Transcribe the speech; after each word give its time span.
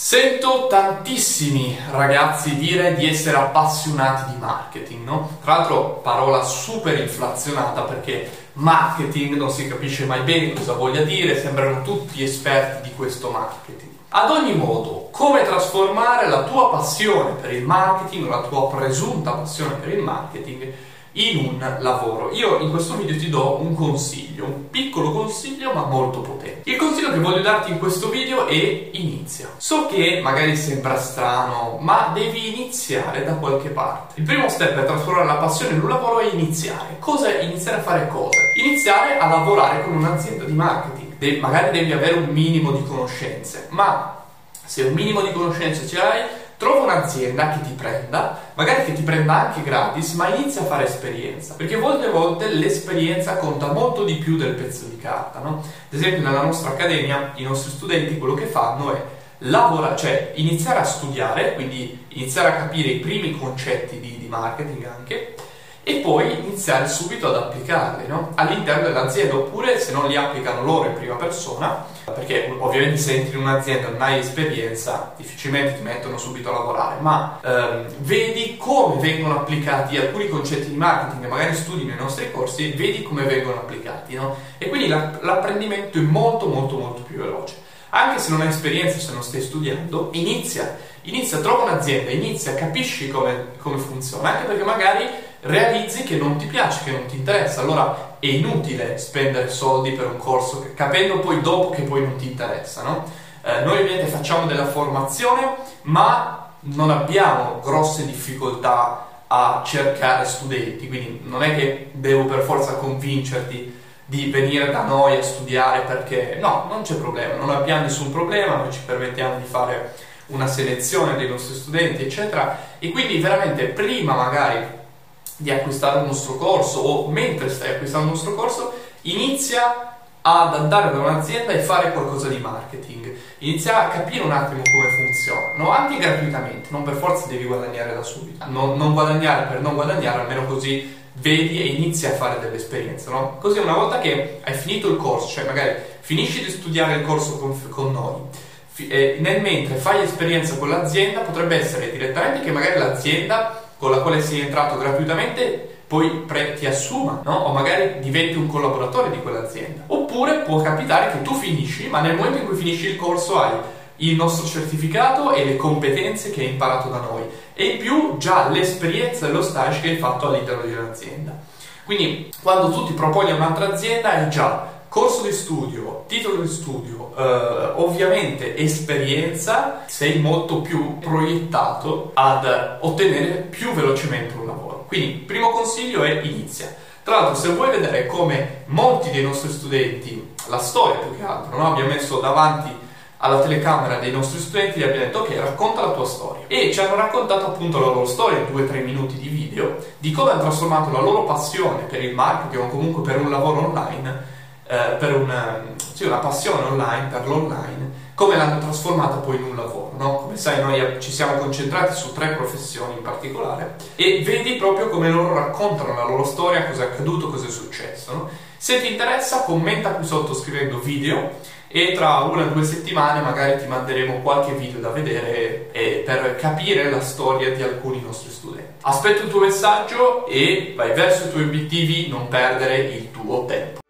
Sento 0.00 0.68
tantissimi 0.68 1.76
ragazzi 1.90 2.54
dire 2.54 2.94
di 2.94 3.08
essere 3.08 3.36
appassionati 3.36 4.30
di 4.30 4.38
marketing, 4.38 5.04
no? 5.04 5.38
Tra 5.42 5.56
l'altro 5.56 5.98
parola 6.04 6.44
super 6.44 6.96
inflazionata 6.96 7.80
perché 7.80 8.30
marketing 8.52 9.34
non 9.34 9.50
si 9.50 9.66
capisce 9.66 10.04
mai 10.04 10.20
bene 10.20 10.52
cosa 10.52 10.74
voglia 10.74 11.02
dire, 11.02 11.36
sembrano 11.40 11.82
tutti 11.82 12.22
esperti 12.22 12.88
di 12.88 12.94
questo 12.94 13.30
marketing. 13.30 13.90
Ad 14.10 14.30
ogni 14.30 14.54
modo, 14.54 15.08
come 15.10 15.42
trasformare 15.42 16.28
la 16.28 16.44
tua 16.44 16.70
passione 16.70 17.32
per 17.32 17.52
il 17.52 17.64
marketing, 17.64 18.28
la 18.28 18.42
tua 18.42 18.68
presunta 18.68 19.32
passione 19.32 19.74
per 19.74 19.94
il 19.94 20.02
marketing, 20.02 20.72
in 21.12 21.38
un 21.38 21.76
lavoro. 21.80 22.30
Io 22.32 22.58
in 22.58 22.70
questo 22.70 22.96
video 22.96 23.16
ti 23.16 23.28
do 23.28 23.60
un 23.60 23.74
consiglio, 23.74 24.44
un 24.44 24.70
piccolo 24.70 25.12
consiglio 25.12 25.72
ma 25.72 25.84
molto 25.84 26.20
potente. 26.20 26.68
Il 26.70 26.76
consiglio 26.76 27.12
che 27.12 27.18
voglio 27.18 27.40
darti 27.40 27.70
in 27.70 27.78
questo 27.78 28.08
video 28.08 28.46
è 28.46 28.88
inizia. 28.92 29.48
So 29.56 29.86
che 29.86 30.20
magari 30.22 30.56
sembra 30.56 30.98
strano, 30.98 31.78
ma 31.80 32.10
devi 32.14 32.54
iniziare 32.54 33.24
da 33.24 33.34
qualche 33.34 33.70
parte. 33.70 34.20
Il 34.20 34.26
primo 34.26 34.48
step 34.48 34.74
per 34.74 34.84
trasformare 34.84 35.26
la 35.26 35.36
passione 35.36 35.74
in 35.74 35.82
un 35.82 35.88
lavoro 35.88 36.20
è 36.20 36.32
iniziare. 36.32 36.96
Cosa 36.98 37.32
iniziare 37.40 37.78
a 37.78 37.82
fare 37.82 38.08
cosa? 38.08 38.38
Iniziare 38.54 39.18
a 39.18 39.28
lavorare 39.28 39.82
con 39.82 39.94
un'azienda 39.94 40.44
di 40.44 40.52
marketing. 40.52 41.16
De- 41.18 41.38
magari 41.40 41.76
devi 41.76 41.92
avere 41.92 42.14
un 42.14 42.28
minimo 42.28 42.70
di 42.72 42.84
conoscenze, 42.86 43.66
ma 43.70 44.24
se 44.64 44.82
un 44.82 44.92
minimo 44.92 45.22
di 45.22 45.32
conoscenze 45.32 45.86
ce 45.86 45.96
l'hai, 45.96 46.22
un'azienda 46.92 47.50
che 47.50 47.60
ti 47.62 47.72
prenda, 47.72 48.38
magari 48.54 48.84
che 48.84 48.92
ti 48.92 49.02
prenda 49.02 49.48
anche 49.48 49.62
gratis, 49.62 50.12
ma 50.14 50.34
inizia 50.34 50.62
a 50.62 50.64
fare 50.64 50.86
esperienza, 50.86 51.54
perché 51.54 51.76
molte 51.76 52.08
volte 52.08 52.48
l'esperienza 52.48 53.36
conta 53.36 53.72
molto 53.72 54.04
di 54.04 54.14
più 54.14 54.36
del 54.36 54.54
pezzo 54.54 54.86
di 54.86 54.98
carta, 54.98 55.40
no? 55.40 55.58
Ad 55.58 55.98
esempio 55.98 56.22
nella 56.22 56.42
nostra 56.42 56.70
accademia 56.70 57.32
i 57.36 57.42
nostri 57.42 57.70
studenti 57.70 58.18
quello 58.18 58.34
che 58.34 58.46
fanno 58.46 58.94
è 58.94 59.02
lavorare, 59.42 59.96
cioè 59.96 60.32
iniziare 60.34 60.80
a 60.80 60.84
studiare, 60.84 61.54
quindi 61.54 62.06
iniziare 62.08 62.48
a 62.48 62.56
capire 62.56 62.88
i 62.88 62.98
primi 62.98 63.38
concetti 63.38 64.00
di, 64.00 64.18
di 64.18 64.26
marketing 64.26 64.84
anche, 64.84 65.34
e 65.88 66.00
poi 66.00 66.38
iniziare 66.40 66.86
subito 66.86 67.28
ad 67.28 67.36
applicarli 67.36 68.06
no? 68.06 68.32
all'interno 68.34 68.88
dell'azienda 68.88 69.36
oppure 69.36 69.80
se 69.80 69.92
non 69.92 70.06
li 70.06 70.16
applicano 70.16 70.62
loro 70.62 70.90
in 70.90 70.94
prima 70.94 71.14
persona 71.14 71.82
perché 72.04 72.54
ovviamente 72.58 72.98
se 72.98 73.14
entri 73.14 73.36
in 73.36 73.42
un'azienda 73.42 73.88
e 73.88 73.90
non 73.92 74.02
hai 74.02 74.18
esperienza 74.18 75.14
difficilmente 75.16 75.78
ti 75.78 75.82
mettono 75.82 76.18
subito 76.18 76.50
a 76.50 76.58
lavorare 76.58 77.00
ma 77.00 77.40
ehm, 77.42 77.86
vedi 78.00 78.58
come 78.58 79.00
vengono 79.00 79.38
applicati 79.38 79.96
alcuni 79.96 80.28
concetti 80.28 80.68
di 80.68 80.76
marketing 80.76 81.22
che 81.22 81.28
magari 81.28 81.54
studi 81.54 81.84
nei 81.84 81.96
nostri 81.96 82.30
corsi 82.30 82.70
vedi 82.72 83.02
come 83.02 83.22
vengono 83.22 83.56
applicati 83.56 84.14
no? 84.14 84.36
e 84.58 84.68
quindi 84.68 84.88
l'apprendimento 84.88 85.96
è 85.96 86.02
molto 86.02 86.48
molto 86.48 86.76
molto 86.76 87.00
più 87.00 87.16
veloce 87.16 87.66
anche 87.90 88.20
se 88.20 88.30
non 88.30 88.40
hai 88.40 88.48
esperienza, 88.48 88.98
se 88.98 89.12
non 89.12 89.22
stai 89.22 89.40
studiando, 89.40 90.10
inizia, 90.12 90.76
inizia, 91.02 91.38
trova 91.38 91.64
un'azienda, 91.64 92.10
inizia, 92.10 92.54
capisci 92.54 93.08
come, 93.08 93.52
come 93.58 93.78
funziona, 93.78 94.30
anche 94.30 94.46
perché 94.46 94.64
magari 94.64 95.06
realizzi 95.40 96.02
che 96.02 96.16
non 96.16 96.36
ti 96.36 96.46
piace, 96.46 96.84
che 96.84 96.90
non 96.90 97.06
ti 97.06 97.16
interessa, 97.16 97.60
allora 97.60 98.16
è 98.18 98.26
inutile 98.26 98.98
spendere 98.98 99.48
soldi 99.48 99.92
per 99.92 100.06
un 100.06 100.16
corso 100.18 100.72
capendo 100.74 101.20
poi 101.20 101.40
dopo 101.40 101.70
che 101.70 101.82
poi 101.82 102.02
non 102.02 102.16
ti 102.16 102.26
interessa, 102.26 102.82
no? 102.82 103.04
eh, 103.42 103.62
noi 103.64 103.80
ovviamente 103.80 104.10
facciamo 104.10 104.46
della 104.46 104.66
formazione, 104.66 105.56
ma 105.82 106.52
non 106.60 106.90
abbiamo 106.90 107.60
grosse 107.62 108.04
difficoltà 108.04 109.06
a 109.28 109.62
cercare 109.64 110.24
studenti, 110.24 110.88
quindi 110.88 111.20
non 111.24 111.42
è 111.42 111.54
che 111.54 111.90
devo 111.92 112.24
per 112.24 112.40
forza 112.40 112.74
convincerti 112.74 113.86
di 114.08 114.30
venire 114.30 114.70
da 114.70 114.84
noi 114.84 115.18
a 115.18 115.22
studiare 115.22 115.80
perché 115.80 116.38
no, 116.40 116.64
non 116.70 116.80
c'è 116.80 116.94
problema, 116.94 117.34
non 117.34 117.50
abbiamo 117.50 117.82
nessun 117.82 118.10
problema, 118.10 118.56
noi 118.56 118.72
ci 118.72 118.80
permettiamo 118.86 119.36
di 119.36 119.44
fare 119.44 119.94
una 120.28 120.46
selezione 120.46 121.14
dei 121.14 121.28
nostri 121.28 121.54
studenti, 121.54 122.04
eccetera, 122.04 122.58
e 122.78 122.90
quindi 122.90 123.18
veramente 123.18 123.66
prima 123.66 124.14
magari 124.14 124.66
di 125.36 125.50
acquistare 125.50 125.98
un 125.98 126.06
nostro 126.06 126.36
corso 126.36 126.80
o 126.80 127.10
mentre 127.10 127.50
stai 127.50 127.74
acquistando 127.74 128.06
un 128.06 128.12
nostro 128.12 128.34
corso, 128.34 128.72
inizia 129.02 129.98
ad 130.22 130.54
andare 130.54 130.90
da 130.90 131.00
un'azienda 131.00 131.52
e 131.52 131.58
fare 131.58 131.92
qualcosa 131.92 132.28
di 132.28 132.38
marketing, 132.38 133.14
inizia 133.40 133.84
a 133.84 133.88
capire 133.88 134.24
un 134.24 134.32
attimo 134.32 134.62
come 134.62 134.88
funzionano, 134.88 135.70
anche 135.70 135.98
gratuitamente, 135.98 136.68
non 136.70 136.82
per 136.82 136.94
forza 136.94 137.26
devi 137.26 137.44
guadagnare 137.44 137.94
da 137.94 138.02
subito, 138.02 138.42
non, 138.48 138.78
non 138.78 138.94
guadagnare 138.94 139.44
per 139.48 139.60
non 139.60 139.74
guadagnare, 139.74 140.22
almeno 140.22 140.46
così 140.46 140.96
vedi 141.14 141.60
e 141.60 141.66
inizi 141.66 142.06
a 142.06 142.12
fare 142.12 142.40
delle 142.40 142.56
esperienze, 142.56 143.10
no? 143.10 143.38
Così 143.40 143.58
una 143.58 143.74
volta 143.74 143.98
che 143.98 144.40
hai 144.42 144.54
finito 144.54 144.88
il 144.88 144.96
corso, 144.96 145.28
cioè 145.28 145.44
magari 145.44 145.74
finisci 146.00 146.44
di 146.44 146.50
studiare 146.50 146.94
il 146.94 147.06
corso 147.06 147.38
con, 147.38 147.68
con 147.68 147.92
noi, 147.92 148.20
eh, 148.88 149.16
nel 149.20 149.40
mentre 149.40 149.76
fai 149.76 150.02
esperienza 150.02 150.56
con 150.56 150.68
l'azienda, 150.68 151.20
potrebbe 151.20 151.56
essere 151.56 151.90
direttamente 151.90 152.44
che 152.44 152.52
magari 152.52 152.78
l'azienda 152.78 153.62
con 153.76 153.90
la 153.90 153.98
quale 153.98 154.20
sei 154.20 154.40
entrato 154.40 154.76
gratuitamente 154.76 155.76
poi 155.88 156.24
pre- 156.26 156.52
ti 156.52 156.66
assuma, 156.66 157.22
no? 157.24 157.34
o 157.34 157.52
magari 157.52 157.98
diventi 158.00 158.36
un 158.36 158.46
collaboratore 158.46 159.10
di 159.10 159.22
quell'azienda. 159.22 159.84
Oppure 159.86 160.40
può 160.40 160.60
capitare 160.60 161.12
che 161.12 161.22
tu 161.22 161.34
finisci, 161.34 161.88
ma 161.88 162.00
nel 162.00 162.14
momento 162.14 162.38
in 162.38 162.46
cui 162.46 162.56
finisci 162.56 162.88
il 162.88 162.96
corso 162.96 163.40
hai 163.40 163.52
il 163.98 164.14
nostro 164.16 164.46
certificato 164.46 165.32
e 165.32 165.44
le 165.44 165.56
competenze 165.56 166.30
che 166.30 166.40
hai 166.40 166.50
imparato 166.50 166.88
da 166.88 167.00
noi 167.00 167.22
e 167.54 167.64
in 167.64 167.78
più 167.78 168.16
già 168.18 168.48
l'esperienza 168.48 169.26
e 169.26 169.32
lo 169.32 169.42
stage 169.42 169.80
che 169.80 169.90
hai 169.90 169.96
fatto 169.96 170.28
all'interno 170.28 170.62
di 170.62 170.72
un'azienda. 170.72 171.36
Quindi 171.84 172.30
quando 172.42 172.70
tu 172.70 172.86
ti 172.86 172.92
proponi 172.92 173.30
a 173.30 173.34
un'altra 173.34 173.72
azienda 173.72 174.10
hai 174.10 174.28
già 174.28 174.76
corso 174.88 175.22
di 175.22 175.32
studio, 175.32 176.04
titolo 176.06 176.40
di 176.40 176.48
studio, 176.48 177.12
eh, 177.16 177.72
ovviamente 177.76 178.56
esperienza, 178.56 179.84
sei 179.86 180.18
molto 180.18 180.60
più 180.60 180.98
proiettato 180.98 182.10
ad 182.14 182.78
ottenere 182.80 183.46
più 183.50 183.72
velocemente 183.72 184.34
un 184.34 184.46
lavoro. 184.46 184.84
Quindi, 184.86 185.18
primo 185.18 185.50
consiglio 185.50 186.02
è 186.02 186.20
inizia. 186.22 186.74
Tra 187.02 187.20
l'altro, 187.20 187.34
se 187.34 187.48
vuoi 187.50 187.70
vedere 187.70 188.06
come 188.06 188.64
molti 188.66 189.10
dei 189.10 189.22
nostri 189.22 189.50
studenti, 189.50 190.34
la 190.48 190.58
storia 190.58 190.96
più 190.96 191.16
che 191.16 191.24
altro, 191.24 191.58
no? 191.58 191.72
abbiamo 191.72 191.90
messo 191.90 192.20
davanti 192.20 192.86
alla 193.18 193.40
telecamera 193.40 193.98
dei 193.98 194.12
nostri 194.12 194.38
studenti 194.38 194.78
gli 194.78 194.82
abbiamo 194.82 195.04
detto 195.04 195.18
ok 195.20 195.36
racconta 195.36 195.80
la 195.82 195.92
tua 195.92 196.04
storia 196.04 196.44
e 196.48 196.72
ci 196.72 196.80
hanno 196.80 196.96
raccontato 196.96 197.46
appunto 197.46 197.78
la 197.78 197.86
loro 197.86 198.06
storia 198.06 198.38
in 198.38 198.54
2-3 198.54 198.84
minuti 198.84 199.16
di 199.16 199.28
video 199.28 199.76
di 199.98 200.12
come 200.12 200.30
hanno 200.30 200.42
trasformato 200.42 200.90
la 200.92 201.00
loro 201.00 201.24
passione 201.24 201.82
per 201.82 202.02
il 202.02 202.14
marketing 202.14 202.62
o 202.62 202.68
comunque 202.68 203.02
per 203.02 203.20
un 203.20 203.30
lavoro 203.30 203.66
online 203.66 204.36
eh, 204.70 204.96
per 204.98 205.14
una, 205.14 205.64
sì, 205.94 206.04
una, 206.04 206.18
passione 206.18 206.62
online, 206.66 207.06
per 207.06 207.26
l'online, 207.26 207.90
come 208.14 208.36
l'hanno 208.36 208.58
trasformata 208.60 209.16
poi 209.16 209.36
in 209.36 209.44
un 209.44 209.56
lavoro. 209.56 209.94
No? 209.96 210.16
Come 210.18 210.36
sai, 210.36 210.60
noi 210.60 211.00
ci 211.00 211.10
siamo 211.10 211.38
concentrati 211.38 211.94
su 211.94 212.12
tre 212.12 212.34
professioni 212.34 212.92
in 212.92 213.02
particolare 213.02 213.76
e 213.96 214.22
vedi 214.22 214.56
proprio 214.56 214.90
come 214.90 215.10
loro 215.10 215.32
raccontano 215.32 215.94
la 215.94 216.04
loro 216.04 216.22
storia, 216.22 216.66
cosa 216.66 216.82
è 216.82 216.86
accaduto, 216.88 217.30
cosa 217.30 217.46
è 217.46 217.50
successo. 217.50 218.12
No? 218.12 218.28
Se 218.58 218.78
ti 218.82 218.92
interessa, 218.92 219.44
commenta 219.44 219.92
qui 219.92 220.04
sotto 220.04 220.34
scrivendo 220.34 220.80
video 220.80 221.30
e 221.68 221.92
tra 221.92 222.18
una 222.20 222.44
o 222.44 222.48
due 222.48 222.64
settimane 222.64 223.20
magari 223.20 223.60
ti 223.60 223.66
manderemo 223.66 224.20
qualche 224.20 224.52
video 224.52 224.80
da 224.80 224.88
vedere 224.88 225.70
eh, 225.72 226.02
per 226.04 226.36
capire 226.36 226.90
la 226.90 227.00
storia 227.00 227.54
di 227.54 227.62
alcuni 227.62 228.00
nostri 228.00 228.30
studenti. 228.30 228.72
Aspetto 228.82 229.22
il 229.22 229.28
tuo 229.28 229.40
messaggio 229.40 230.26
e 230.26 230.72
vai 230.74 230.94
verso 230.94 231.28
i 231.28 231.30
tuoi 231.30 231.44
obiettivi, 231.44 232.08
non 232.08 232.28
perdere 232.28 232.78
il 232.78 233.10
tuo 233.10 233.44
tempo. 233.44 233.80